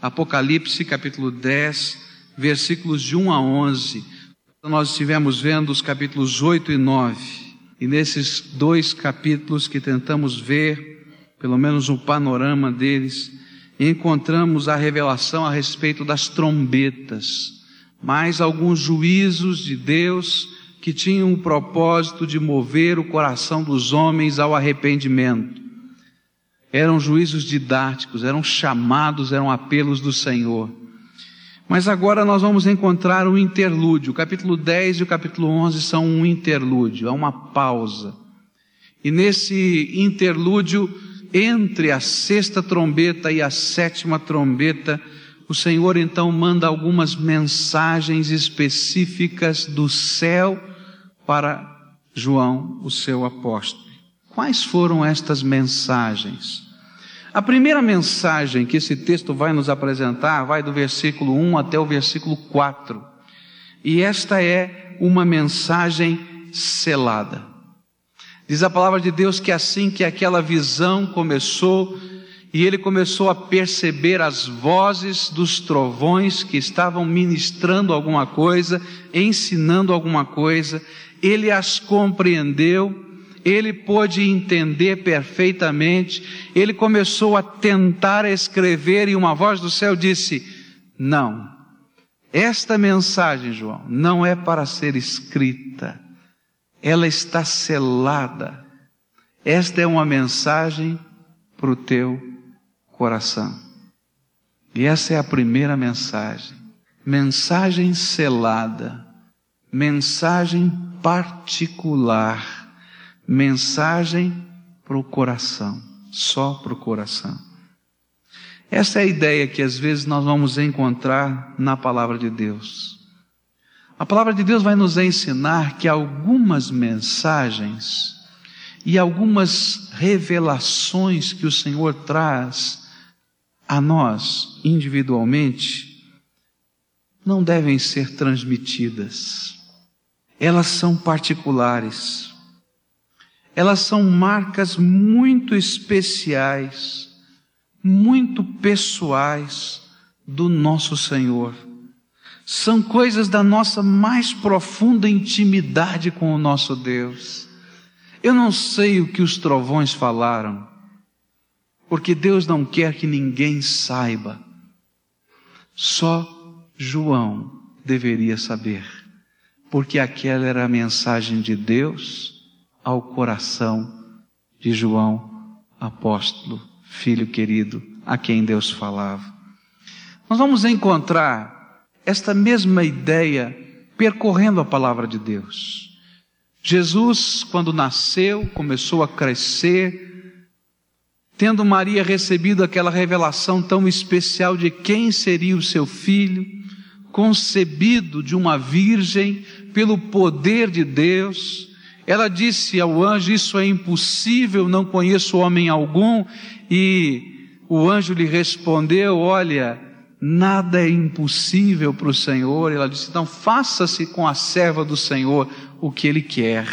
[0.00, 1.98] Apocalipse capítulo 10,
[2.36, 4.04] versículos de 1 a 11.
[4.62, 7.16] Nós estivemos vendo os capítulos 8 e 9.
[7.80, 11.04] E nesses dois capítulos que tentamos ver,
[11.40, 13.32] pelo menos um panorama deles,
[13.78, 17.64] encontramos a revelação a respeito das trombetas,
[18.00, 20.48] mais alguns juízos de Deus
[20.80, 25.67] que tinham o propósito de mover o coração dos homens ao arrependimento.
[26.72, 30.70] Eram juízos didáticos, eram chamados, eram apelos do Senhor.
[31.68, 34.10] Mas agora nós vamos encontrar um interlúdio.
[34.10, 38.14] O capítulo 10 e o capítulo 11 são um interlúdio, é uma pausa.
[39.04, 40.88] E nesse interlúdio,
[41.32, 45.00] entre a sexta trombeta e a sétima trombeta,
[45.48, 50.62] o Senhor então manda algumas mensagens específicas do céu
[51.26, 51.66] para
[52.14, 53.88] João, o seu apóstolo.
[54.28, 56.67] Quais foram estas mensagens?
[57.32, 61.84] A primeira mensagem que esse texto vai nos apresentar vai do versículo 1 até o
[61.84, 63.02] versículo 4.
[63.84, 66.18] E esta é uma mensagem
[66.52, 67.42] selada.
[68.48, 71.98] Diz a palavra de Deus que assim que aquela visão começou,
[72.52, 78.80] e ele começou a perceber as vozes dos trovões que estavam ministrando alguma coisa,
[79.12, 80.80] ensinando alguma coisa,
[81.22, 83.07] ele as compreendeu
[83.48, 90.44] ele pôde entender perfeitamente, ele começou a tentar escrever e uma voz do céu disse:
[90.98, 91.48] Não,
[92.32, 96.00] esta mensagem, João, não é para ser escrita,
[96.82, 98.66] ela está selada.
[99.44, 100.98] Esta é uma mensagem
[101.56, 102.20] para o teu
[102.92, 103.58] coração.
[104.74, 106.56] E essa é a primeira mensagem.
[107.04, 109.06] Mensagem selada,
[109.72, 110.70] mensagem
[111.02, 112.57] particular
[113.28, 114.32] mensagem
[114.86, 117.38] para o coração, só para o coração.
[118.70, 122.98] Essa é a ideia que às vezes nós vamos encontrar na palavra de Deus.
[123.98, 128.14] A palavra de Deus vai nos ensinar que algumas mensagens
[128.86, 132.88] e algumas revelações que o Senhor traz
[133.66, 136.02] a nós individualmente
[137.26, 139.58] não devem ser transmitidas.
[140.40, 142.37] Elas são particulares
[143.58, 147.08] elas são marcas muito especiais,
[147.82, 149.82] muito pessoais
[150.24, 151.56] do nosso Senhor.
[152.46, 157.48] São coisas da nossa mais profunda intimidade com o nosso Deus.
[158.22, 160.68] Eu não sei o que os trovões falaram,
[161.88, 164.40] porque Deus não quer que ninguém saiba.
[165.74, 168.86] Só João deveria saber,
[169.68, 172.37] porque aquela era a mensagem de Deus
[172.88, 173.86] ao coração
[174.58, 179.22] de João, apóstolo, filho querido, a quem Deus falava.
[180.26, 183.54] Nós vamos encontrar esta mesma ideia
[183.98, 185.98] percorrendo a palavra de Deus.
[186.62, 190.48] Jesus, quando nasceu, começou a crescer,
[191.36, 196.46] tendo Maria recebido aquela revelação tão especial de quem seria o seu filho,
[197.12, 199.44] concebido de uma virgem
[199.74, 201.68] pelo poder de Deus,
[202.08, 206.24] ela disse ao anjo: Isso é impossível, não conheço homem algum.
[206.70, 209.78] E o anjo lhe respondeu: Olha,
[210.18, 212.72] nada é impossível para o Senhor.
[212.72, 215.46] Ela disse: Então faça-se com a serva do Senhor
[215.82, 216.66] o que ele quer.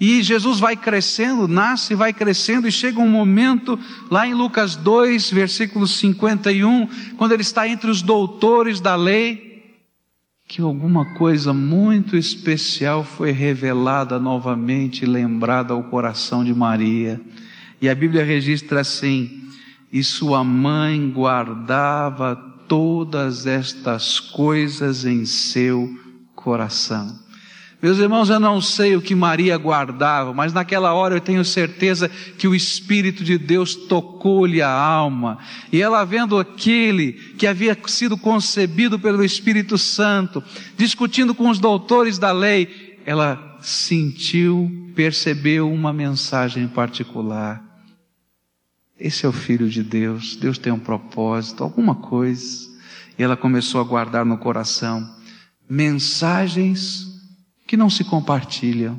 [0.00, 3.78] E Jesus vai crescendo, nasce, vai crescendo, e chega um momento,
[4.10, 9.47] lá em Lucas 2, versículo 51, quando ele está entre os doutores da lei,
[10.48, 17.20] que alguma coisa muito especial foi revelada novamente, lembrada ao coração de Maria.
[17.82, 19.42] E a Bíblia registra assim:
[19.92, 22.34] e sua mãe guardava
[22.66, 25.94] todas estas coisas em seu
[26.34, 27.27] coração.
[27.80, 32.08] Meus irmãos, eu não sei o que Maria guardava, mas naquela hora eu tenho certeza
[32.08, 35.38] que o Espírito de Deus tocou-lhe a alma.
[35.72, 40.42] E ela vendo aquele que havia sido concebido pelo Espírito Santo,
[40.76, 47.62] discutindo com os doutores da lei, ela sentiu, percebeu uma mensagem particular.
[48.98, 52.66] Esse é o Filho de Deus, Deus tem um propósito, alguma coisa.
[53.16, 55.16] E ela começou a guardar no coração
[55.70, 57.07] mensagens
[57.68, 58.98] que não se compartilham,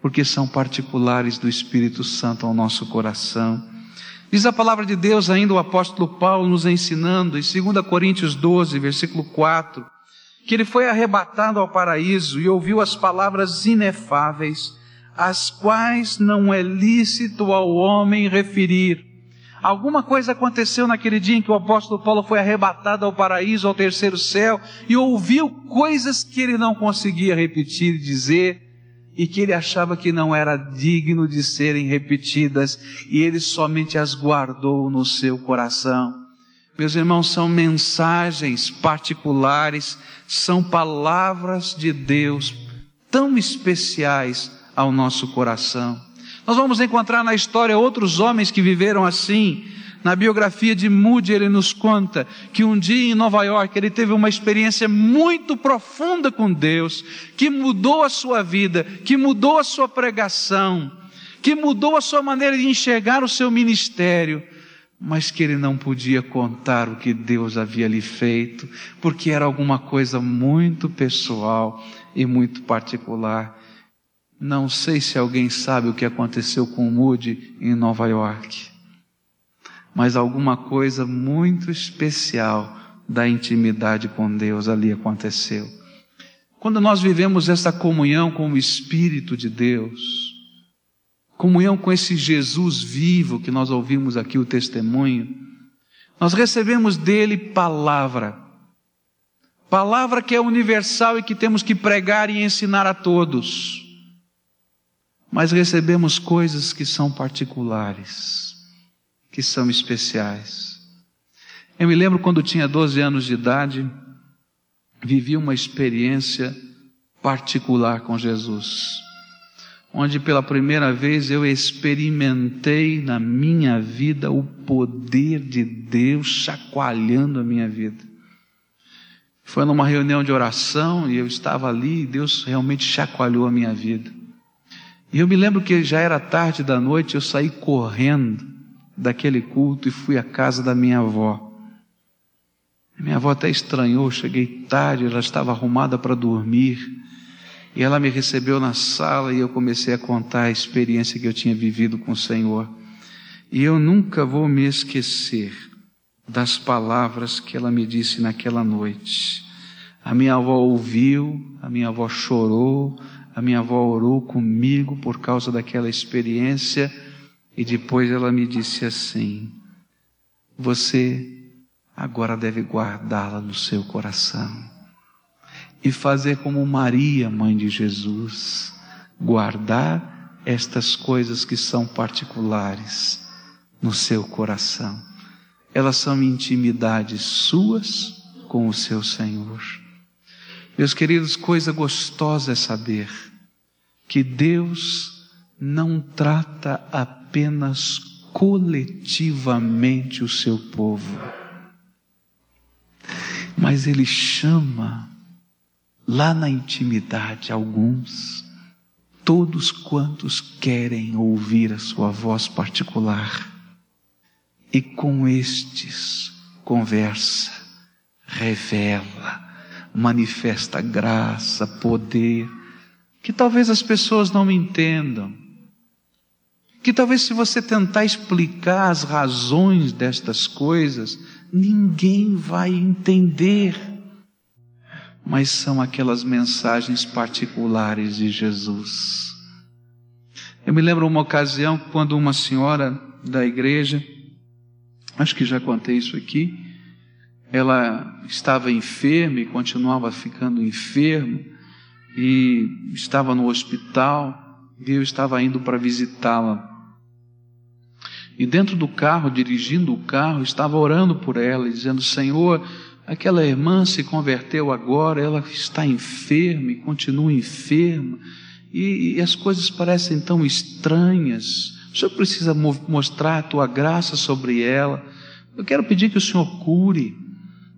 [0.00, 3.62] porque são particulares do Espírito Santo ao nosso coração.
[4.32, 8.78] Diz a palavra de Deus ainda o apóstolo Paulo nos ensinando em 2 Coríntios 12,
[8.78, 9.84] versículo 4,
[10.46, 14.72] que ele foi arrebatado ao paraíso e ouviu as palavras inefáveis,
[15.14, 19.04] as quais não é lícito ao homem referir.
[19.64, 23.72] Alguma coisa aconteceu naquele dia em que o apóstolo Paulo foi arrebatado ao paraíso, ao
[23.72, 28.60] terceiro céu, e ouviu coisas que ele não conseguia repetir e dizer,
[29.16, 32.78] e que ele achava que não era digno de serem repetidas,
[33.08, 36.12] e ele somente as guardou no seu coração.
[36.78, 39.96] Meus irmãos, são mensagens particulares,
[40.28, 42.54] são palavras de Deus
[43.10, 45.98] tão especiais ao nosso coração.
[46.46, 49.64] Nós vamos encontrar na história outros homens que viveram assim.
[50.02, 54.12] Na biografia de Moody, ele nos conta que um dia em Nova York ele teve
[54.12, 57.02] uma experiência muito profunda com Deus,
[57.36, 60.92] que mudou a sua vida, que mudou a sua pregação,
[61.40, 64.42] que mudou a sua maneira de enxergar o seu ministério
[65.06, 68.66] mas que ele não podia contar o que Deus havia lhe feito,
[69.02, 71.84] porque era alguma coisa muito pessoal
[72.16, 73.60] e muito particular.
[74.46, 78.68] Não sei se alguém sabe o que aconteceu com Moody em Nova York,
[79.94, 85.66] mas alguma coisa muito especial da intimidade com Deus ali aconteceu.
[86.60, 90.34] Quando nós vivemos essa comunhão com o Espírito de Deus,
[91.38, 95.34] comunhão com esse Jesus vivo que nós ouvimos aqui o testemunho,
[96.20, 98.38] nós recebemos dele palavra.
[99.70, 103.83] Palavra que é universal e que temos que pregar e ensinar a todos.
[105.34, 108.54] Mas recebemos coisas que são particulares,
[109.32, 110.78] que são especiais.
[111.76, 113.90] Eu me lembro quando tinha 12 anos de idade,
[115.02, 116.56] vivi uma experiência
[117.20, 119.02] particular com Jesus
[119.96, 127.44] onde pela primeira vez eu experimentei na minha vida o poder de Deus chacoalhando a
[127.44, 128.02] minha vida.
[129.44, 133.72] Foi numa reunião de oração e eu estava ali e Deus realmente chacoalhou a minha
[133.72, 134.23] vida.
[135.14, 138.44] E eu me lembro que já era tarde da noite, eu saí correndo
[138.96, 141.52] daquele culto e fui à casa da minha avó.
[142.98, 146.80] Minha avó até estranhou, cheguei tarde, ela estava arrumada para dormir.
[147.76, 151.32] E ela me recebeu na sala e eu comecei a contar a experiência que eu
[151.32, 152.68] tinha vivido com o Senhor.
[153.52, 155.56] E eu nunca vou me esquecer
[156.28, 159.44] das palavras que ela me disse naquela noite.
[160.04, 162.98] A minha avó ouviu, a minha avó chorou,
[163.34, 166.92] a minha avó orou comigo por causa daquela experiência
[167.56, 169.52] e depois ela me disse assim:
[170.56, 171.52] Você
[171.96, 174.72] agora deve guardá-la no seu coração
[175.82, 178.72] e fazer como Maria, mãe de Jesus,
[179.20, 183.20] guardar estas coisas que são particulares
[183.82, 185.00] no seu coração.
[185.74, 189.83] Elas são intimidades suas com o seu Senhor.
[190.76, 193.08] Meus queridos, coisa gostosa é saber
[194.08, 197.98] que Deus não trata apenas
[198.32, 201.16] coletivamente o seu povo,
[203.56, 205.08] mas Ele chama
[206.06, 208.44] lá na intimidade, alguns,
[209.24, 213.48] todos quantos querem ouvir a sua voz particular,
[214.72, 216.32] e com estes
[216.64, 217.52] conversa,
[218.26, 219.43] revela,
[219.94, 222.48] manifesta graça, poder,
[223.22, 225.32] que talvez as pessoas não entendam,
[226.82, 231.18] que talvez se você tentar explicar as razões destas coisas,
[231.52, 233.94] ninguém vai entender
[235.24, 239.32] mas são aquelas mensagens particulares de Jesus.
[240.66, 244.04] Eu me lembro uma ocasião quando uma senhora da igreja,
[245.16, 246.63] acho que já contei isso aqui,
[247.52, 251.40] ela estava enferma e continuava ficando enferma
[252.16, 256.70] e estava no hospital e eu estava indo para visitá-la.
[258.36, 262.60] E dentro do carro, dirigindo o carro, estava orando por ela dizendo: Senhor,
[263.06, 268.18] Aquela irmã se converteu agora, ela está enferma e continua enferma,
[268.72, 271.74] e, e as coisas parecem tão estranhas.
[271.92, 275.04] O Senhor precisa mostrar a tua graça sobre ela.
[275.56, 277.16] Eu quero pedir que o Senhor cure.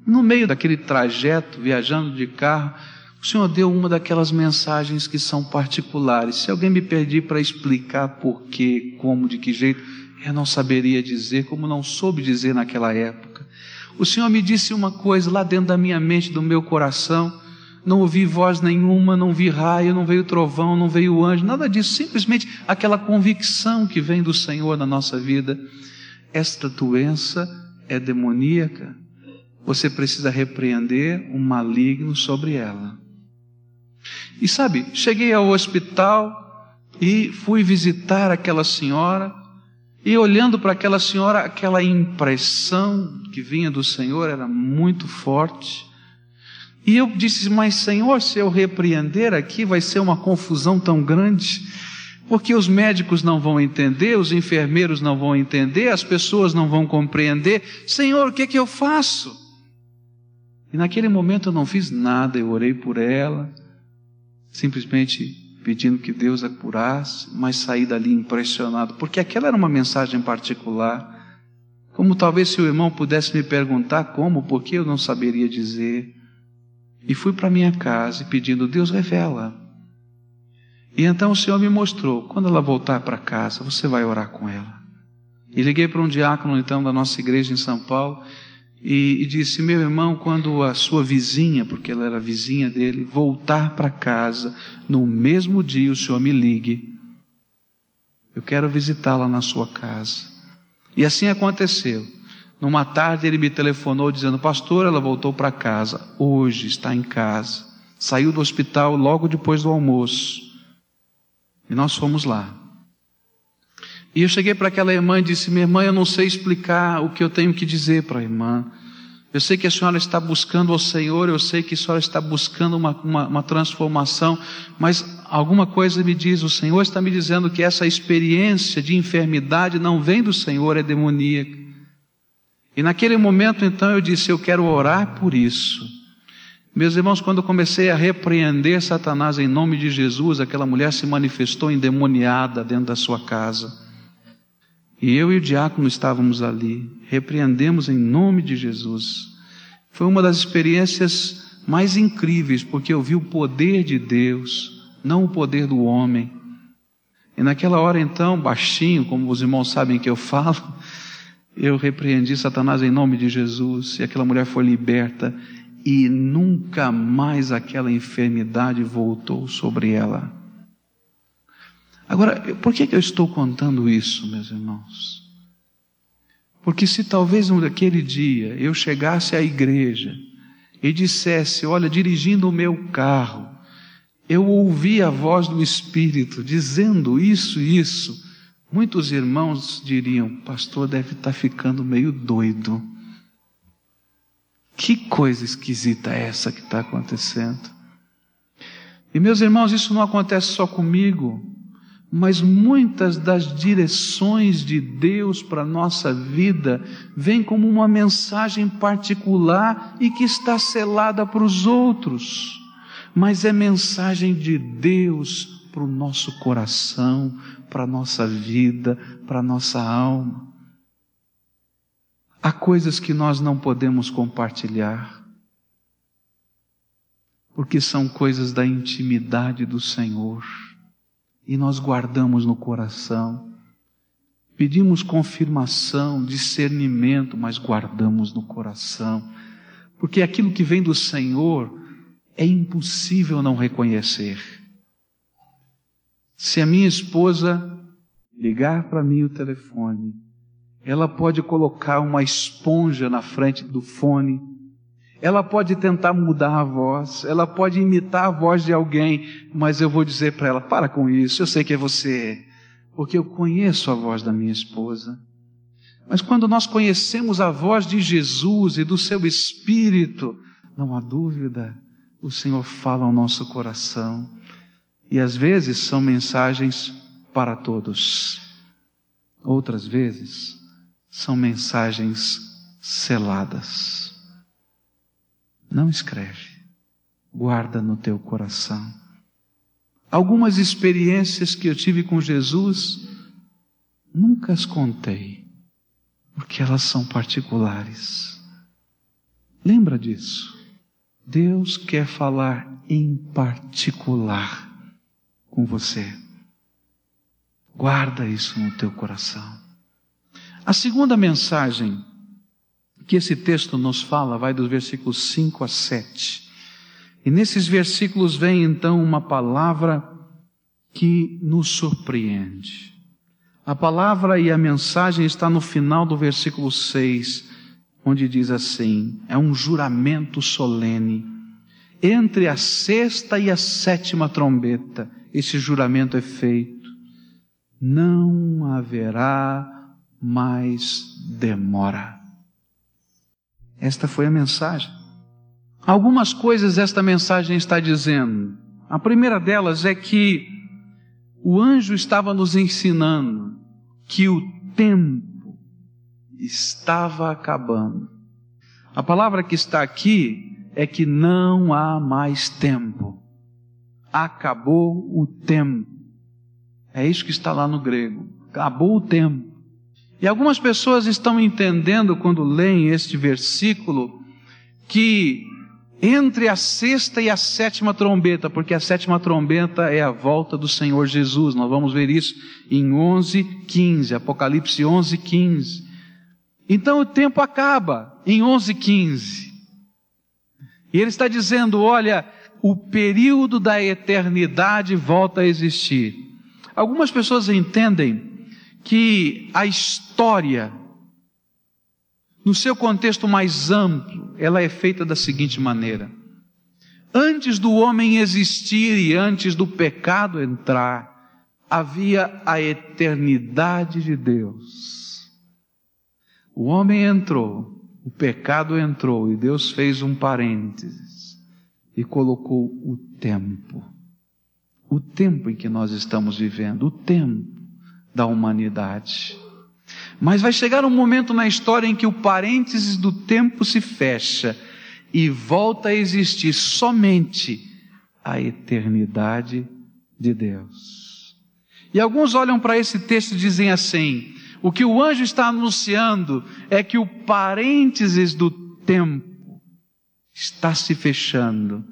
[0.07, 2.73] No meio daquele trajeto, viajando de carro,
[3.21, 6.37] o Senhor deu uma daquelas mensagens que são particulares.
[6.37, 9.83] Se alguém me pedir para explicar por quê, como, de que jeito,
[10.25, 13.45] eu não saberia dizer, como não soube dizer naquela época.
[13.99, 17.41] O Senhor me disse uma coisa lá dentro da minha mente, do meu coração.
[17.85, 21.95] Não ouvi voz nenhuma, não vi raio, não veio trovão, não veio anjo, nada disso.
[21.95, 25.59] Simplesmente aquela convicção que vem do Senhor na nossa vida.
[26.33, 27.49] Esta doença
[27.89, 28.95] é demoníaca.
[29.66, 32.96] Você precisa repreender o maligno sobre ela.
[34.40, 39.35] E sabe, cheguei ao hospital e fui visitar aquela senhora
[40.06, 45.85] E olhando para aquela senhora, aquela impressão que vinha do Senhor era muito forte.
[46.87, 51.66] E eu disse: Mas, Senhor, se eu repreender aqui, vai ser uma confusão tão grande,
[52.28, 56.87] porque os médicos não vão entender, os enfermeiros não vão entender, as pessoas não vão
[56.87, 57.64] compreender.
[57.85, 59.46] Senhor, o que é que eu faço?
[60.76, 63.50] E naquele momento eu não fiz nada, eu orei por ela,
[64.50, 70.21] simplesmente pedindo que Deus a curasse, mas saí dali impressionado, porque aquela era uma mensagem
[70.21, 71.40] particular.
[71.95, 76.14] Como talvez se o irmão pudesse me perguntar como, porque eu não saberia dizer.
[77.09, 79.59] E fui para minha casa pedindo, Deus revela.
[80.95, 84.47] E então o Senhor me mostrou, quando ela voltar para casa, você vai orar com
[84.47, 84.78] ela.
[85.50, 88.23] E liguei para um diácono então da nossa igreja em São Paulo
[88.88, 93.75] e, e disse: Meu irmão, quando a sua vizinha, porque ela era vizinha dele, voltar
[93.75, 94.55] para casa,
[94.88, 96.97] no mesmo dia o senhor me ligue.
[98.33, 100.23] Eu quero visitá-la na sua casa.
[100.97, 102.07] E assim aconteceu.
[102.61, 106.09] Numa tarde ele me telefonou dizendo: Pastor, ela voltou para casa.
[106.16, 107.66] Hoje está em casa.
[107.99, 110.43] Saiu do hospital logo depois do almoço.
[111.69, 112.55] E nós fomos lá.
[114.16, 117.11] E eu cheguei para aquela irmã e disse: Minha irmã, eu não sei explicar o
[117.11, 118.64] que eu tenho que dizer para a irmã.
[119.30, 122.18] Eu sei que a senhora está buscando ao Senhor, eu sei que a senhora está
[122.18, 124.38] buscando uma, uma, uma, transformação,
[124.78, 129.78] mas alguma coisa me diz: o Senhor está me dizendo que essa experiência de enfermidade
[129.78, 131.58] não vem do Senhor, é demoníaca.
[132.75, 135.87] E naquele momento, então, eu disse: eu quero orar por isso.
[136.75, 141.06] Meus irmãos, quando eu comecei a repreender Satanás em nome de Jesus, aquela mulher se
[141.06, 143.85] manifestou endemoniada dentro da sua casa.
[145.00, 149.35] E eu e o diácono estávamos ali, repreendemos em nome de Jesus.
[149.91, 155.29] Foi uma das experiências mais incríveis, porque eu vi o poder de Deus, não o
[155.29, 156.33] poder do homem.
[157.37, 160.75] E naquela hora então, baixinho, como os irmãos sabem que eu falo,
[161.57, 165.35] eu repreendi Satanás em nome de Jesus, e aquela mulher foi liberta,
[165.85, 170.36] e nunca mais aquela enfermidade voltou sobre ela.
[172.09, 175.25] Agora, por que, eu estou contando isso, meus irmãos?
[176.63, 180.17] Porque se talvez naquele dia eu chegasse à igreja
[180.83, 183.49] e dissesse, olha, dirigindo o meu carro,
[184.29, 188.25] eu ouvi a voz do Espírito dizendo isso e isso,
[188.71, 192.83] muitos irmãos diriam, pastor deve estar ficando meio doido.
[194.77, 197.71] Que coisa esquisita é essa que está acontecendo?
[199.15, 201.56] E meus irmãos, isso não acontece só comigo
[202.11, 206.83] mas muitas das direções de Deus para a nossa vida
[207.17, 212.61] vêm como uma mensagem particular e que está selada para os outros,
[213.15, 217.37] mas é mensagem de Deus para o nosso coração,
[217.69, 218.97] para a nossa vida,
[219.27, 220.47] para a nossa alma.
[222.41, 225.25] Há coisas que nós não podemos compartilhar,
[227.53, 230.45] porque são coisas da intimidade do Senhor
[231.47, 233.53] e nós guardamos no coração.
[234.57, 239.23] Pedimos confirmação, discernimento, mas guardamos no coração.
[239.99, 241.81] Porque aquilo que vem do Senhor
[242.37, 244.38] é impossível não reconhecer.
[246.37, 247.79] Se a minha esposa
[248.37, 250.15] ligar para mim o telefone,
[250.83, 254.41] ela pode colocar uma esponja na frente do fone
[255.26, 259.90] ela pode tentar mudar a voz, ela pode imitar a voz de alguém, mas eu
[259.90, 262.47] vou dizer para ela: para com isso, eu sei que é você,
[262.95, 265.18] porque eu conheço a voz da minha esposa.
[266.09, 270.38] Mas quando nós conhecemos a voz de Jesus e do seu Espírito,
[270.76, 271.76] não há dúvida,
[272.23, 274.30] o Senhor fala ao nosso coração.
[275.11, 276.95] E às vezes são mensagens
[277.35, 278.40] para todos,
[279.42, 280.54] outras vezes
[281.11, 282.38] são mensagens
[282.80, 284.06] seladas.
[285.70, 286.49] Não escreve,
[287.32, 288.92] guarda no teu coração.
[290.11, 293.08] Algumas experiências que eu tive com Jesus,
[294.14, 295.44] nunca as contei,
[296.35, 298.40] porque elas são particulares.
[299.64, 300.56] Lembra disso.
[301.26, 304.70] Deus quer falar em particular
[305.50, 306.16] com você.
[307.75, 309.61] Guarda isso no teu coração.
[310.64, 312.02] A segunda mensagem
[313.07, 316.49] que esse texto nos fala vai dos versículos 5 a 7.
[317.25, 320.03] E nesses versículos vem então uma palavra
[320.93, 322.95] que nos surpreende.
[323.65, 327.49] A palavra e a mensagem está no final do versículo 6,
[328.05, 331.25] onde diz assim: é um juramento solene.
[332.03, 336.89] Entre a sexta e a sétima trombeta, esse juramento é feito.
[337.81, 339.69] Não haverá
[340.21, 342.25] mais demora.
[343.80, 344.90] Esta foi a mensagem.
[345.87, 348.56] Algumas coisas esta mensagem está dizendo.
[348.88, 350.49] A primeira delas é que
[351.42, 353.56] o anjo estava nos ensinando
[354.04, 354.40] que o
[354.75, 355.56] tempo
[356.38, 358.11] estava acabando.
[358.95, 363.23] A palavra que está aqui é que não há mais tempo.
[364.12, 365.87] Acabou o tempo.
[366.92, 368.28] É isso que está lá no grego.
[368.49, 369.46] Acabou o tempo.
[370.20, 374.23] E algumas pessoas estão entendendo quando leem este versículo
[374.88, 375.44] que
[376.00, 380.68] entre a sexta e a sétima trombeta, porque a sétima trombeta é a volta do
[380.68, 381.54] Senhor Jesus.
[381.54, 382.35] Nós vamos ver isso
[382.70, 385.87] em 11, 15, Apocalipse 11, 15.
[386.68, 389.52] Então o tempo acaba em 11, 15.
[390.92, 392.26] E ele está dizendo: olha,
[392.62, 396.14] o período da eternidade volta a existir.
[396.75, 398.36] Algumas pessoas entendem
[398.87, 400.73] que a história
[402.45, 406.09] no seu contexto mais amplo, ela é feita da seguinte maneira:
[407.12, 415.28] antes do homem existir e antes do pecado entrar, havia a eternidade de Deus.
[416.55, 421.37] O homem entrou, o pecado entrou e Deus fez um parênteses
[421.97, 423.85] e colocou o tempo.
[424.88, 427.56] O tempo em que nós estamos vivendo, o tempo
[428.16, 429.38] da humanidade.
[430.18, 434.58] Mas vai chegar um momento na história em que o parênteses do tempo se fecha
[435.12, 437.61] e volta a existir somente
[438.25, 439.68] a eternidade
[440.18, 441.37] de Deus.
[441.92, 446.42] E alguns olham para esse texto e dizem assim: o que o anjo está anunciando
[446.70, 449.61] é que o parênteses do tempo
[450.35, 451.85] está se fechando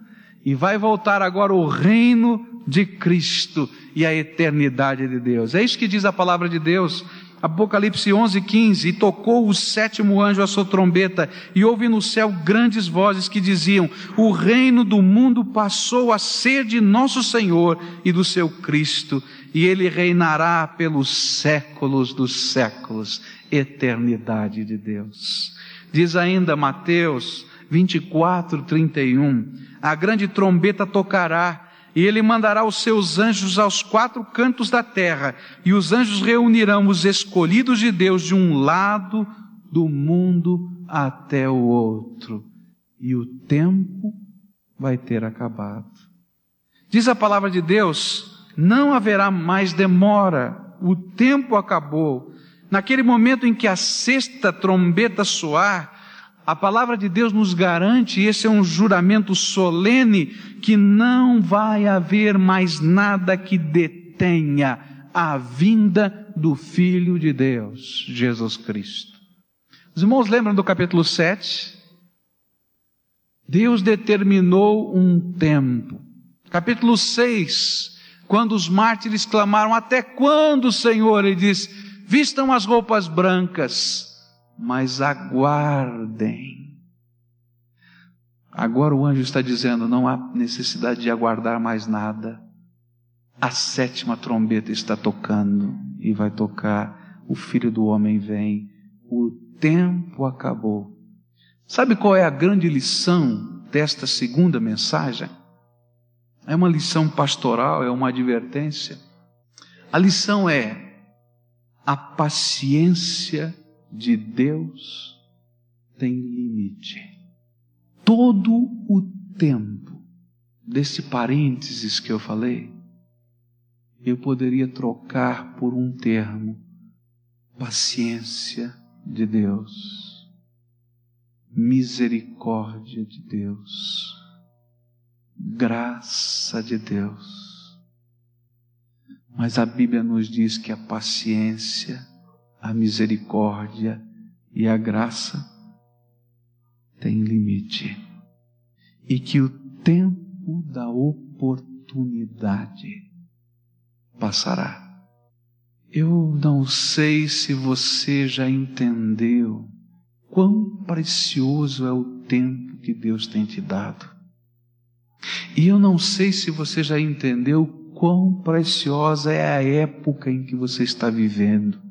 [0.45, 5.55] e vai voltar agora o reino de Cristo e a eternidade de Deus.
[5.55, 7.05] É isso que diz a palavra de Deus
[7.45, 12.33] Apocalipse 11, 15, e tocou o sétimo anjo a sua trombeta, e houve no céu
[12.33, 18.11] grandes vozes que diziam: O reino do mundo passou a ser de nosso Senhor e
[18.11, 23.21] do seu Cristo, e ele reinará pelos séculos dos séculos,
[23.53, 25.53] eternidade de Deus.
[25.93, 33.59] Diz ainda Mateus 24, 31, a grande trombeta tocará, e ele mandará os seus anjos
[33.59, 35.35] aos quatro cantos da terra,
[35.65, 39.27] e os anjos reunirão os escolhidos de Deus de um lado
[39.73, 42.45] do mundo até o outro,
[43.01, 44.13] e o tempo
[44.79, 45.91] vai ter acabado.
[46.89, 52.33] Diz a palavra de Deus: não haverá mais demora, o tempo acabou.
[52.71, 55.94] Naquele momento em que a sexta trombeta soar,
[56.47, 60.27] a palavra de Deus nos garante, esse é um juramento solene,
[60.61, 64.79] que não vai haver mais nada que detenha
[65.13, 69.19] a vinda do Filho de Deus, Jesus Cristo.
[69.95, 71.79] Os irmãos lembram do capítulo 7?
[73.49, 76.01] Deus determinou um tempo.
[76.51, 81.25] Capítulo 6, quando os mártires clamaram, até quando, Senhor?
[81.25, 81.69] Ele diz,
[82.07, 84.14] vistam as roupas brancas
[84.59, 86.79] mas aguardem.
[88.51, 92.41] Agora o anjo está dizendo: não há necessidade de aguardar mais nada.
[93.41, 97.23] A sétima trombeta está tocando e vai tocar.
[97.27, 98.71] O filho do homem vem.
[99.11, 100.97] O tempo acabou.
[101.67, 105.29] Sabe qual é a grande lição desta segunda mensagem?
[106.47, 108.99] É uma lição pastoral, é uma advertência.
[109.91, 110.95] A lição é
[111.85, 113.55] a paciência
[113.95, 115.19] de Deus
[115.97, 117.01] tem limite.
[118.05, 119.03] Todo o
[119.39, 120.03] tempo
[120.67, 122.73] desse parênteses que eu falei,
[124.01, 126.61] eu poderia trocar por um termo:
[127.59, 128.75] paciência
[129.07, 130.31] de Deus,
[131.51, 134.15] misericórdia de Deus,
[135.37, 137.55] graça de Deus.
[139.37, 142.14] Mas a Bíblia nos diz que a paciência
[142.65, 144.01] a misericórdia
[144.51, 145.47] e a graça
[146.99, 147.95] têm limite
[149.07, 149.51] e que o
[149.83, 153.03] tempo da oportunidade
[154.19, 154.83] passará.
[155.93, 159.69] Eu não sei se você já entendeu
[160.31, 164.09] quão precioso é o tempo que Deus tem te dado.
[165.55, 170.57] E eu não sei se você já entendeu quão preciosa é a época em que
[170.57, 171.85] você está vivendo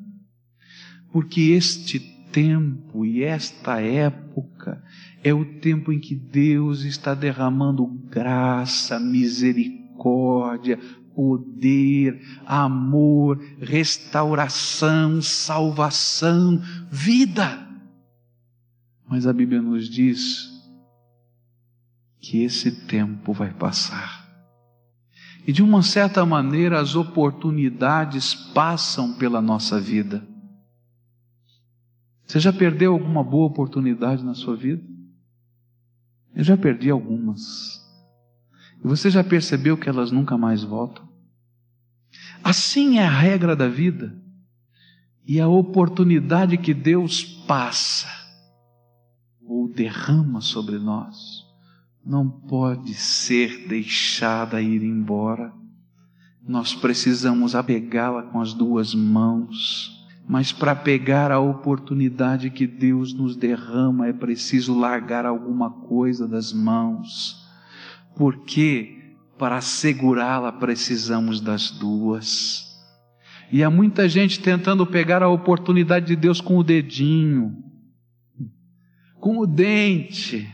[1.14, 4.84] porque este tempo e esta época
[5.24, 10.80] é o tempo em que Deus está derramando graça, misericórdia,
[11.16, 17.64] poder, amor, restauração, salvação, vida.
[19.08, 20.50] Mas a Bíblia nos diz
[22.20, 24.28] que esse tempo vai passar.
[25.46, 30.33] E de uma certa maneira as oportunidades passam pela nossa vida.
[32.26, 34.84] Você já perdeu alguma boa oportunidade na sua vida?
[36.36, 37.82] Eu já perdi algumas.
[38.84, 41.08] E você já percebeu que elas nunca mais voltam?
[42.44, 44.16] Assim é a regra da vida.
[45.26, 48.10] E a oportunidade que Deus passa
[49.46, 51.46] ou derrama sobre nós
[52.06, 55.54] não pode ser deixada ir embora.
[56.46, 60.03] Nós precisamos apegá-la com as duas mãos.
[60.28, 66.54] Mas para pegar a oportunidade que Deus nos derrama é preciso largar alguma coisa das
[66.54, 67.46] mãos.
[68.16, 72.74] Porque para segurá-la precisamos das duas.
[73.52, 77.64] E há muita gente tentando pegar a oportunidade de Deus com o dedinho,
[79.20, 80.50] com o dente,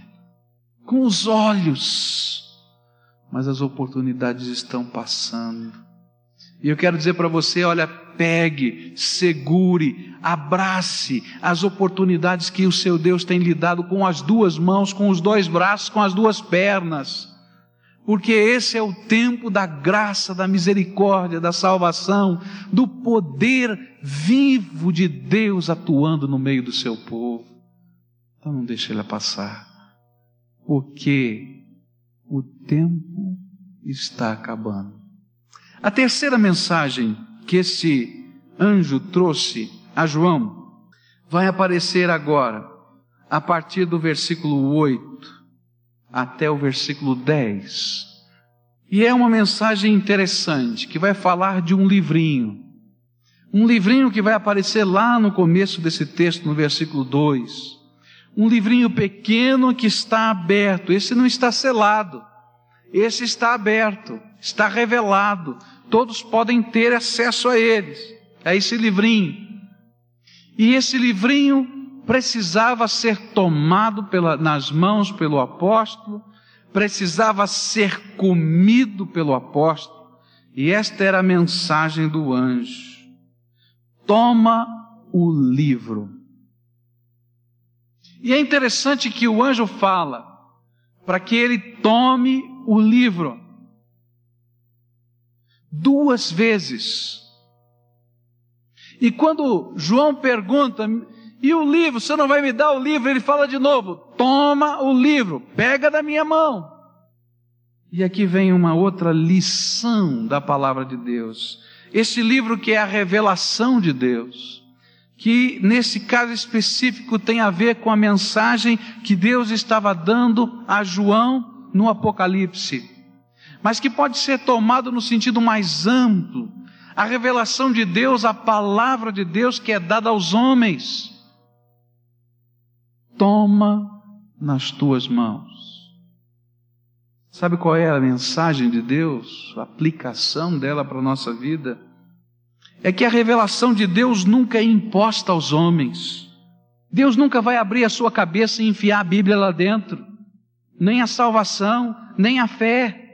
[0.86, 2.44] com os olhos,
[3.32, 5.72] mas as oportunidades estão passando.
[6.62, 12.98] E eu quero dizer para você: olha, pegue, segure, abrace as oportunidades que o seu
[12.98, 16.42] Deus tem lhe dado com as duas mãos, com os dois braços, com as duas
[16.42, 17.30] pernas.
[18.06, 22.42] Porque esse é o tempo da graça, da misericórdia, da salvação,
[22.74, 27.46] do poder vivo de Deus atuando no meio do seu povo.
[28.40, 29.70] Então não deixe ele passar
[30.70, 31.66] porque
[32.28, 33.36] o tempo
[33.84, 34.99] está acabando.
[35.82, 38.26] A terceira mensagem que esse
[38.60, 40.74] anjo trouxe a João
[41.30, 42.68] vai aparecer agora,
[43.30, 45.40] a partir do versículo 8
[46.12, 48.06] até o versículo 10.
[48.92, 52.66] E é uma mensagem interessante que vai falar de um livrinho.
[53.54, 57.80] Um livrinho que vai aparecer lá no começo desse texto, no versículo 2
[58.40, 60.94] um livrinho pequeno que está aberto.
[60.94, 62.24] Esse não está selado.
[62.94, 65.58] Esse está aberto, está revelado.
[65.90, 68.00] Todos podem ter acesso a eles,
[68.44, 69.48] a esse livrinho.
[70.58, 76.24] E esse livrinho precisava ser tomado pela, nas mãos pelo apóstolo,
[76.74, 80.20] precisava ser comido pelo apóstolo.
[80.56, 82.98] E esta era a mensagem do anjo:
[84.06, 84.68] toma
[85.12, 86.20] o livro
[88.22, 90.28] e é interessante que o anjo fala
[91.06, 93.40] para que ele tome o livro
[95.72, 97.22] duas vezes.
[99.00, 100.88] E quando João pergunta,
[101.42, 103.10] e o livro, você não vai me dar o livro?
[103.10, 106.70] Ele fala de novo: toma o livro, pega da minha mão.
[107.92, 111.64] E aqui vem uma outra lição da palavra de Deus.
[111.92, 114.60] Esse livro que é a revelação de Deus
[115.20, 120.82] que nesse caso específico tem a ver com a mensagem que Deus estava dando a
[120.82, 122.90] João no Apocalipse,
[123.62, 126.52] mas que pode ser tomado no sentido mais amplo,
[126.96, 131.16] a revelação de Deus, a palavra de Deus que é dada aos homens.
[133.18, 134.02] Toma
[134.40, 135.50] nas tuas mãos.
[137.32, 141.80] Sabe qual é a mensagem de Deus, a aplicação dela para a nossa vida?
[142.84, 146.30] é que a revelação de Deus nunca é imposta aos homens.
[146.92, 150.04] Deus nunca vai abrir a sua cabeça e enfiar a Bíblia lá dentro,
[150.80, 153.09] nem a salvação, nem a fé.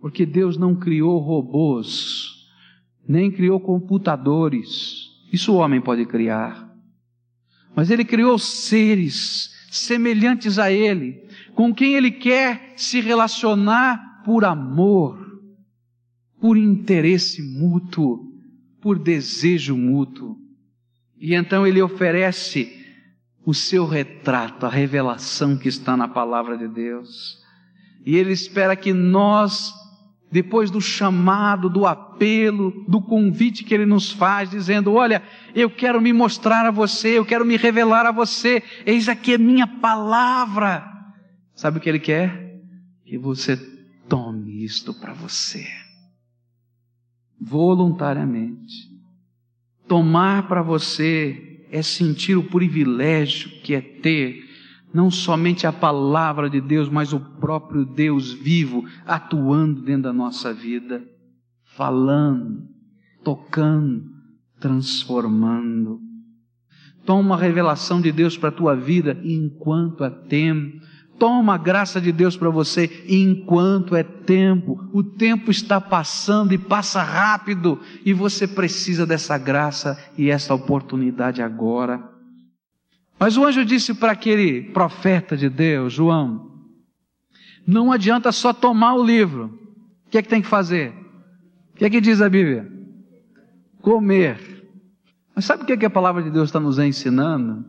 [0.00, 2.48] Porque Deus não criou robôs,
[3.06, 5.08] nem criou computadores.
[5.32, 6.68] Isso o homem pode criar.
[7.74, 11.22] Mas Ele criou seres semelhantes a Ele,
[11.54, 15.28] com quem Ele quer se relacionar por amor
[16.40, 18.32] por interesse mútuo,
[18.80, 20.36] por desejo mútuo.
[21.20, 22.74] E então ele oferece
[23.44, 27.38] o seu retrato, a revelação que está na palavra de Deus.
[28.04, 29.72] E ele espera que nós,
[30.30, 35.22] depois do chamado, do apelo, do convite que ele nos faz, dizendo: Olha,
[35.54, 39.38] eu quero me mostrar a você, eu quero me revelar a você, eis aqui a
[39.38, 40.84] minha palavra.
[41.54, 42.60] Sabe o que ele quer?
[43.04, 43.56] Que você
[44.08, 45.66] tome isto para você
[47.40, 48.88] voluntariamente.
[49.86, 54.47] Tomar para você é sentir o privilégio que é ter
[54.92, 60.52] não somente a palavra de Deus, mas o próprio Deus vivo atuando dentro da nossa
[60.52, 61.02] vida,
[61.76, 62.62] falando,
[63.22, 64.04] tocando,
[64.58, 66.00] transformando.
[67.04, 70.80] Toma a revelação de Deus para a tua vida enquanto a tem.
[71.18, 74.78] Toma a graça de Deus para você enquanto é tempo.
[74.92, 81.42] O tempo está passando e passa rápido e você precisa dessa graça e essa oportunidade
[81.42, 82.17] agora.
[83.18, 86.48] Mas o anjo disse para aquele profeta de Deus, João:
[87.66, 89.58] não adianta só tomar o livro.
[90.06, 90.90] O que é que tem que fazer?
[91.74, 92.66] O que é que diz a Bíblia?
[93.82, 94.66] Comer.
[95.34, 97.64] Mas sabe o que, é que a palavra de Deus está nos ensinando?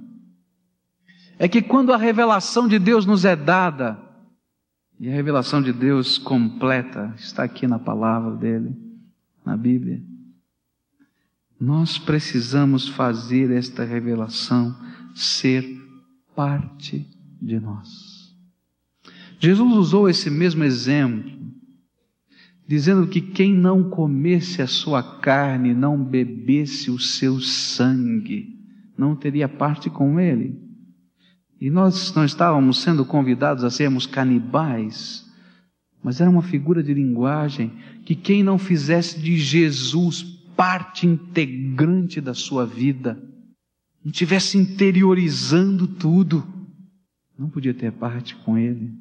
[1.38, 4.00] É que quando a revelação de Deus nos é dada,
[4.98, 8.76] e a revelação de Deus completa está aqui na palavra dele,
[9.46, 10.02] na Bíblia,
[11.60, 14.74] nós precisamos fazer esta revelação
[15.16, 15.66] ser
[16.36, 17.08] parte
[17.42, 18.34] de nós.
[19.40, 21.40] Jesus usou esse mesmo exemplo
[22.70, 28.60] dizendo que quem não comesse a sua carne, não bebesse o seu sangue,
[28.96, 30.56] não teria parte com ele.
[31.60, 35.26] E nós não estávamos sendo convidados a sermos canibais,
[36.04, 37.74] mas era uma figura de linguagem
[38.06, 40.22] que quem não fizesse de Jesus
[40.56, 43.20] parte integrante da sua vida,
[44.04, 46.48] não tivesse interiorizando tudo,
[47.38, 48.92] não podia ter parte com ele.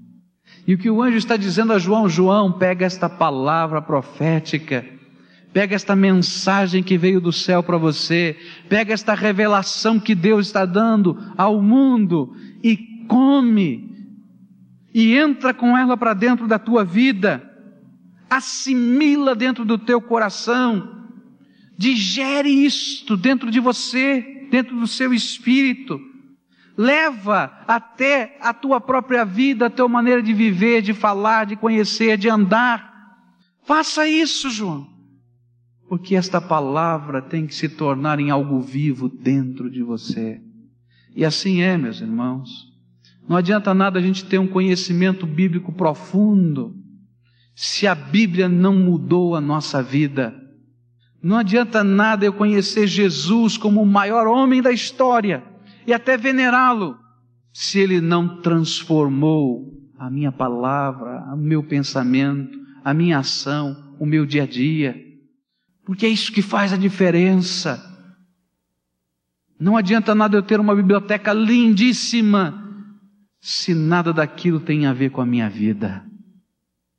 [0.66, 4.84] E o que o anjo está dizendo a João: João, pega esta palavra profética,
[5.52, 8.36] pega esta mensagem que veio do céu para você,
[8.68, 12.76] pega esta revelação que Deus está dando ao mundo e
[13.08, 14.12] come,
[14.92, 17.42] e entra com ela para dentro da tua vida,
[18.28, 21.06] assimila dentro do teu coração,
[21.76, 26.00] digere isto dentro de você, dentro do seu espírito
[26.76, 32.16] leva até a tua própria vida, a tua maneira de viver, de falar, de conhecer,
[32.16, 32.88] de andar.
[33.64, 34.86] Faça isso, João.
[35.88, 40.40] Porque esta palavra tem que se tornar em algo vivo dentro de você.
[41.16, 42.48] E assim é, meus irmãos.
[43.28, 46.74] Não adianta nada a gente ter um conhecimento bíblico profundo
[47.56, 50.32] se a Bíblia não mudou a nossa vida.
[51.22, 55.42] Não adianta nada eu conhecer Jesus como o maior homem da história
[55.86, 56.96] e até venerá-lo,
[57.52, 64.24] se ele não transformou a minha palavra, o meu pensamento, a minha ação, o meu
[64.24, 64.96] dia a dia.
[65.84, 67.84] Porque é isso que faz a diferença.
[69.58, 72.64] Não adianta nada eu ter uma biblioteca lindíssima
[73.40, 76.04] se nada daquilo tem a ver com a minha vida.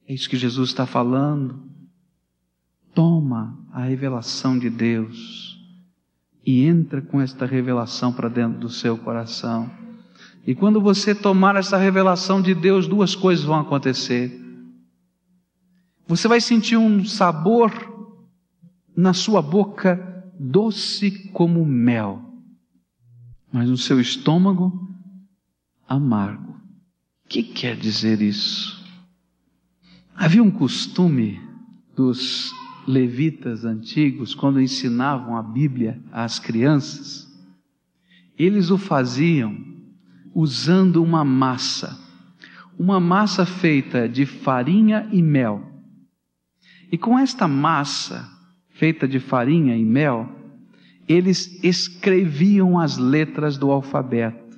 [0.08, 1.69] É isso que Jesus está falando.
[2.94, 5.60] Toma a revelação de Deus
[6.46, 9.70] e entra com esta revelação para dentro do seu coração.
[10.46, 14.40] E quando você tomar essa revelação de Deus, duas coisas vão acontecer.
[16.08, 17.72] Você vai sentir um sabor
[18.96, 22.34] na sua boca doce como mel,
[23.52, 24.90] mas no seu estômago
[25.88, 26.54] amargo.
[27.26, 28.84] O que quer dizer isso?
[30.16, 31.40] Havia um costume
[31.96, 32.52] dos
[32.90, 37.32] levitas antigos, quando ensinavam a Bíblia às crianças,
[38.36, 39.56] eles o faziam
[40.34, 41.96] usando uma massa,
[42.80, 45.62] uma massa feita de farinha e mel.
[46.92, 48.28] E com esta massa,
[48.70, 50.28] feita de farinha e mel,
[51.08, 54.58] eles escreviam as letras do alfabeto.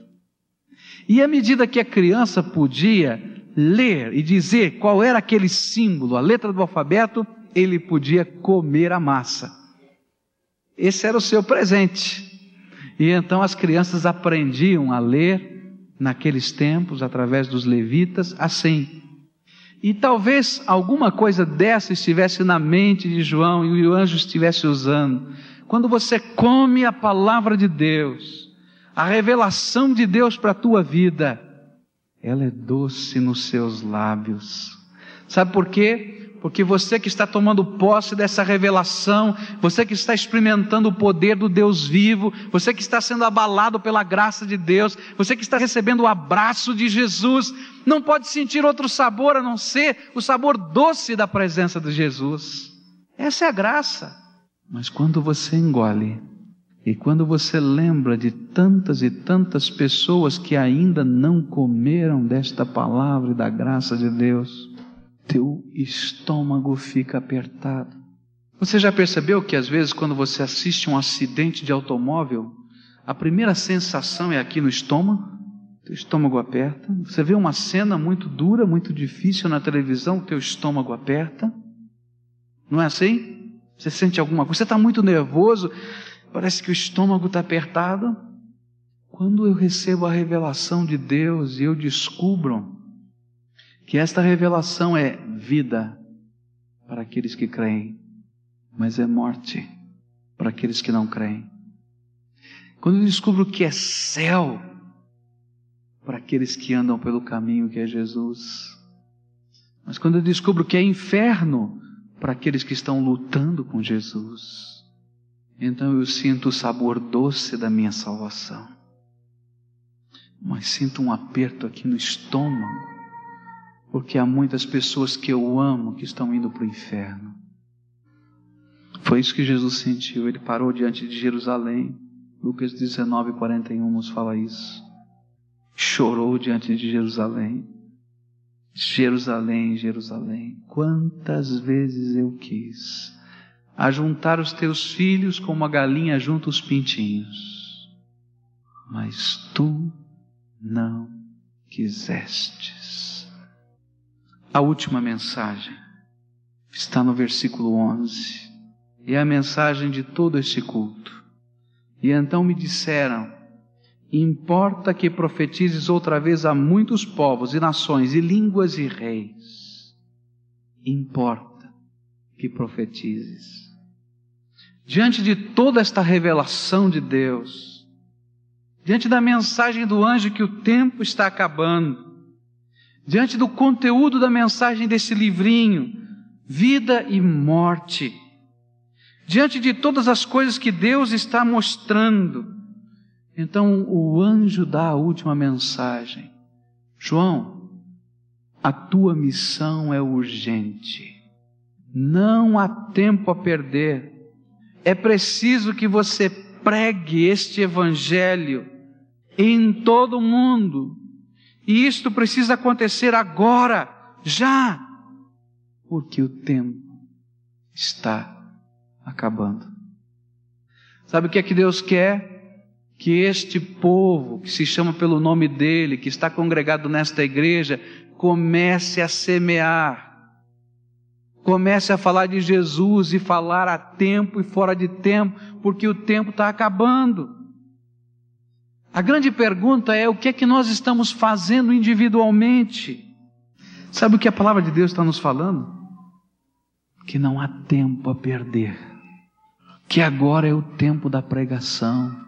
[1.05, 3.21] E à medida que a criança podia
[3.57, 8.99] ler e dizer qual era aquele símbolo, a letra do alfabeto, ele podia comer a
[8.99, 9.51] massa.
[10.77, 12.29] Esse era o seu presente.
[12.99, 15.51] E então as crianças aprendiam a ler
[15.99, 19.01] naqueles tempos, através dos levitas, assim.
[19.83, 25.33] E talvez alguma coisa dessa estivesse na mente de João e o anjo estivesse usando.
[25.67, 28.51] Quando você come a palavra de Deus,
[28.95, 31.39] a revelação de Deus para a tua vida,
[32.21, 34.77] ela é doce nos seus lábios.
[35.27, 36.10] Sabe por quê?
[36.41, 41.47] Porque você que está tomando posse dessa revelação, você que está experimentando o poder do
[41.47, 46.01] Deus vivo, você que está sendo abalado pela graça de Deus, você que está recebendo
[46.01, 47.53] o abraço de Jesus,
[47.85, 52.71] não pode sentir outro sabor a não ser o sabor doce da presença de Jesus.
[53.15, 54.17] Essa é a graça.
[54.67, 56.19] Mas quando você engole,
[56.83, 63.31] e quando você lembra de tantas e tantas pessoas que ainda não comeram desta palavra
[63.31, 64.70] e da graça de Deus,
[65.27, 67.95] teu estômago fica apertado.
[68.59, 72.51] Você já percebeu que às vezes quando você assiste um acidente de automóvel,
[73.05, 75.27] a primeira sensação é aqui no estômago?
[75.83, 76.93] Teu estômago aperta.
[77.03, 81.51] Você vê uma cena muito dura, muito difícil na televisão, teu estômago aperta.
[82.69, 83.59] Não é assim?
[83.77, 84.59] Você sente alguma coisa?
[84.59, 85.71] Você está muito nervoso,
[86.31, 88.15] parece que o estômago está apertado.
[89.09, 92.80] Quando eu recebo a revelação de Deus e eu descubro
[93.85, 95.99] que esta revelação é vida
[96.87, 97.99] para aqueles que creem,
[98.71, 99.67] mas é morte
[100.37, 101.49] para aqueles que não creem.
[102.79, 104.61] Quando eu descubro que é céu
[106.03, 108.77] para aqueles que andam pelo caminho que é Jesus,
[109.85, 111.81] mas quando eu descubro que é inferno
[112.19, 114.83] para aqueles que estão lutando com Jesus,
[115.59, 118.67] então eu sinto o sabor doce da minha salvação.
[120.41, 122.90] Mas sinto um aperto aqui no estômago,
[123.91, 127.35] porque há muitas pessoas que eu amo que estão indo para o inferno.
[129.01, 130.29] Foi isso que Jesus sentiu.
[130.29, 131.99] Ele parou diante de Jerusalém.
[132.41, 134.81] Lucas 19, 41 nos fala isso.
[135.75, 137.67] Chorou diante de Jerusalém.
[138.73, 143.13] Jerusalém, Jerusalém, quantas vezes eu quis
[143.75, 147.89] ajuntar os teus filhos como a galinha junta os pintinhos,
[148.89, 149.91] mas tu
[150.61, 151.09] não
[151.69, 152.80] quisestes.
[154.53, 155.73] A última mensagem
[156.69, 158.51] está no versículo 11,
[159.05, 161.23] e é a mensagem de todo este culto.
[162.03, 163.31] E então me disseram:
[164.11, 169.95] Importa que profetizes outra vez a muitos povos e nações e línguas e reis.
[170.85, 171.73] Importa
[172.37, 173.71] que profetizes.
[174.85, 177.87] Diante de toda esta revelação de Deus,
[178.83, 182.10] diante da mensagem do anjo que o tempo está acabando,
[183.05, 185.93] diante do conteúdo da mensagem desse livrinho,
[186.47, 188.13] vida e morte,
[189.27, 192.45] diante de todas as coisas que Deus está mostrando,
[193.37, 196.29] então o anjo dá a última mensagem:
[196.99, 197.69] João,
[198.63, 201.19] a tua missão é urgente.
[201.93, 204.11] Não há tempo a perder.
[204.83, 208.65] É preciso que você pregue este evangelho
[209.37, 210.95] em todo o mundo.
[211.65, 213.89] E isto precisa acontecer agora,
[214.23, 214.79] já,
[215.87, 216.79] porque o tempo
[217.73, 218.35] está
[219.05, 219.69] acabando.
[221.05, 222.31] Sabe o que é que Deus quer?
[223.01, 227.81] que este povo, que se chama pelo nome dele, que está congregado nesta igreja,
[228.15, 230.35] comece a semear,
[231.41, 235.95] comece a falar de Jesus e falar a tempo e fora de tempo, porque o
[235.95, 237.40] tempo está acabando.
[238.93, 243.05] A grande pergunta é o que é que nós estamos fazendo individualmente?
[243.91, 245.71] Sabe o que a palavra de Deus está nos falando?
[247.07, 248.77] Que não há tempo a perder,
[249.87, 252.21] que agora é o tempo da pregação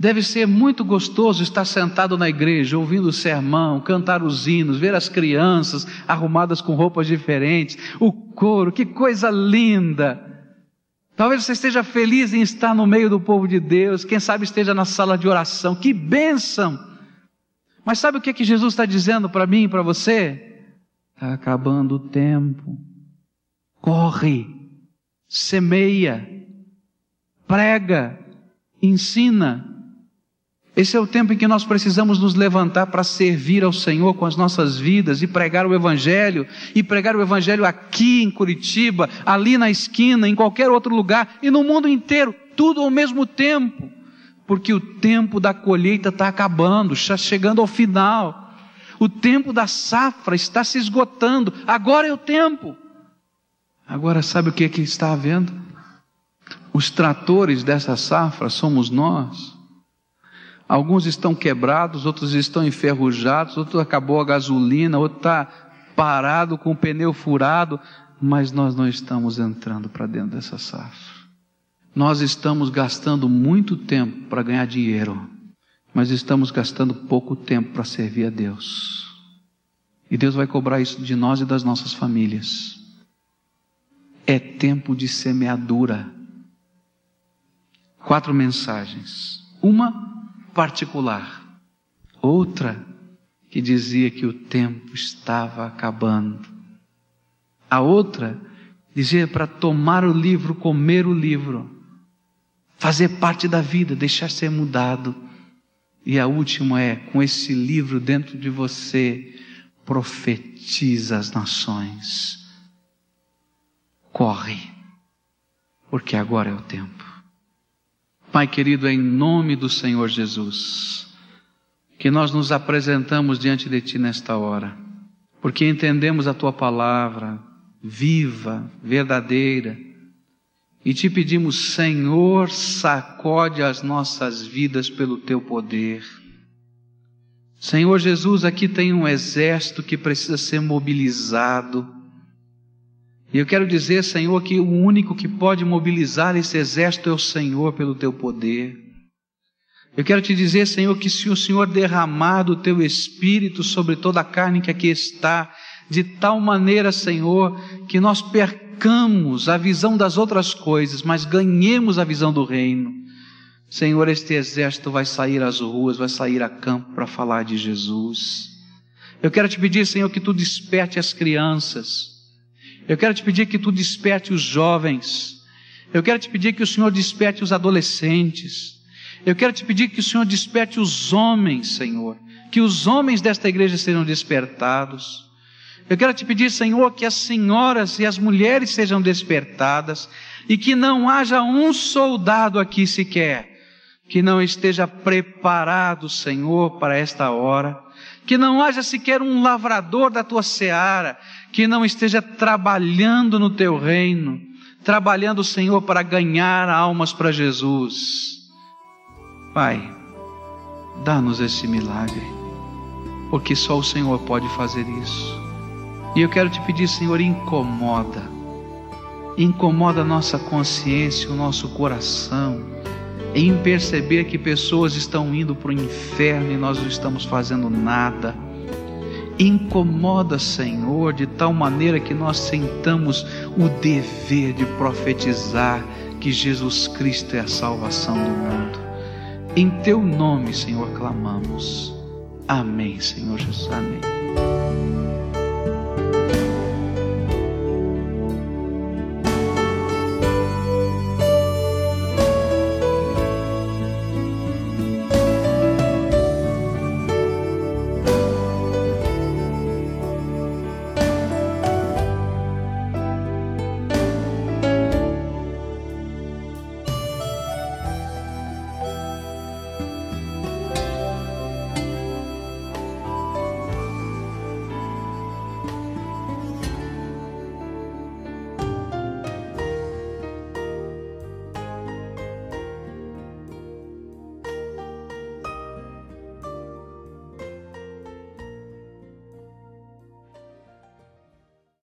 [0.00, 4.94] Deve ser muito gostoso estar sentado na igreja, ouvindo o sermão, cantar os hinos, ver
[4.94, 10.39] as crianças arrumadas com roupas diferentes, o coro, que coisa linda!
[11.20, 14.72] Talvez você esteja feliz em estar no meio do povo de Deus, quem sabe esteja
[14.72, 16.82] na sala de oração, que bênção!
[17.84, 20.64] Mas sabe o que, é que Jesus está dizendo para mim e para você?
[21.14, 22.74] Está acabando o tempo.
[23.82, 24.46] Corre,
[25.28, 26.26] semeia,
[27.46, 28.18] prega,
[28.80, 29.69] ensina,
[30.76, 34.24] esse é o tempo em que nós precisamos nos levantar para servir ao Senhor com
[34.24, 39.58] as nossas vidas e pregar o Evangelho, e pregar o Evangelho aqui em Curitiba, ali
[39.58, 43.90] na esquina, em qualquer outro lugar e no mundo inteiro, tudo ao mesmo tempo,
[44.46, 48.54] porque o tempo da colheita está acabando, está chegando ao final,
[48.98, 52.76] o tempo da safra está se esgotando, agora é o tempo.
[53.88, 55.52] Agora, sabe o que, é que está havendo?
[56.72, 59.59] Os tratores dessa safra somos nós.
[60.70, 65.48] Alguns estão quebrados, outros estão enferrujados, outro acabou a gasolina, outro está
[65.96, 67.80] parado com o pneu furado,
[68.22, 71.26] mas nós não estamos entrando para dentro dessa safra.
[71.92, 75.28] Nós estamos gastando muito tempo para ganhar dinheiro,
[75.92, 79.08] mas estamos gastando pouco tempo para servir a Deus.
[80.08, 82.78] E Deus vai cobrar isso de nós e das nossas famílias.
[84.24, 86.08] É tempo de semeadura.
[87.98, 89.44] Quatro mensagens.
[89.60, 90.19] Uma
[90.54, 91.42] particular,
[92.20, 92.84] outra
[93.48, 96.48] que dizia que o tempo estava acabando,
[97.68, 98.40] a outra
[98.94, 101.70] dizia para tomar o livro, comer o livro,
[102.78, 105.14] fazer parte da vida, deixar ser mudado.
[106.04, 109.38] E a última é: com esse livro dentro de você,
[109.84, 112.38] profetiza as nações.
[114.12, 114.60] Corre,
[115.90, 117.09] porque agora é o tempo.
[118.32, 121.08] Pai querido, em nome do Senhor Jesus,
[121.98, 124.76] que nós nos apresentamos diante de Ti nesta hora,
[125.42, 127.42] porque entendemos a Tua palavra
[127.82, 129.76] viva, verdadeira,
[130.84, 136.04] e te pedimos, Senhor, sacode as nossas vidas pelo Teu poder.
[137.58, 141.99] Senhor Jesus, aqui tem um exército que precisa ser mobilizado.
[143.32, 147.18] E eu quero dizer, Senhor, que o único que pode mobilizar esse exército é o
[147.18, 148.76] Senhor pelo teu poder.
[149.96, 154.20] Eu quero te dizer, Senhor, que se o Senhor derramar do teu espírito sobre toda
[154.20, 155.52] a carne que aqui está,
[155.88, 162.04] de tal maneira, Senhor, que nós percamos a visão das outras coisas, mas ganhemos a
[162.04, 162.92] visão do reino.
[163.68, 168.48] Senhor, este exército vai sair às ruas, vai sair a campo para falar de Jesus.
[169.22, 172.09] Eu quero te pedir, Senhor, que tu desperte as crianças.
[172.90, 175.44] Eu quero te pedir que tu desperte os jovens.
[175.94, 178.80] Eu quero te pedir que o Senhor desperte os adolescentes.
[179.24, 182.16] Eu quero te pedir que o Senhor desperte os homens, Senhor.
[182.50, 185.24] Que os homens desta igreja sejam despertados.
[185.88, 190.08] Eu quero te pedir, Senhor, que as senhoras e as mulheres sejam despertadas
[190.48, 193.50] e que não haja um soldado aqui sequer
[194.10, 197.80] que não esteja preparado, Senhor, para esta hora,
[198.26, 201.16] que não haja sequer um lavrador da tua seara,
[201.52, 204.40] que não esteja trabalhando no teu reino,
[204.84, 208.48] trabalhando, Senhor, para ganhar almas para Jesus.
[209.52, 209.82] Pai,
[211.04, 212.22] dá-nos esse milagre,
[213.30, 215.40] porque só o Senhor pode fazer isso.
[216.14, 218.22] E eu quero te pedir, Senhor, incomoda,
[219.36, 222.80] incomoda a nossa consciência, o nosso coração
[223.34, 228.34] em perceber que pessoas estão indo para o inferno e nós não estamos fazendo nada.
[229.40, 233.24] Incomoda, Senhor, de tal maneira que nós sentamos
[233.56, 235.82] o dever de profetizar
[236.20, 238.78] que Jesus Cristo é a salvação do mundo.
[239.56, 241.90] Em teu nome, Senhor, clamamos.
[242.46, 243.72] Amém, Senhor Jesus.
[243.72, 244.99] Amém.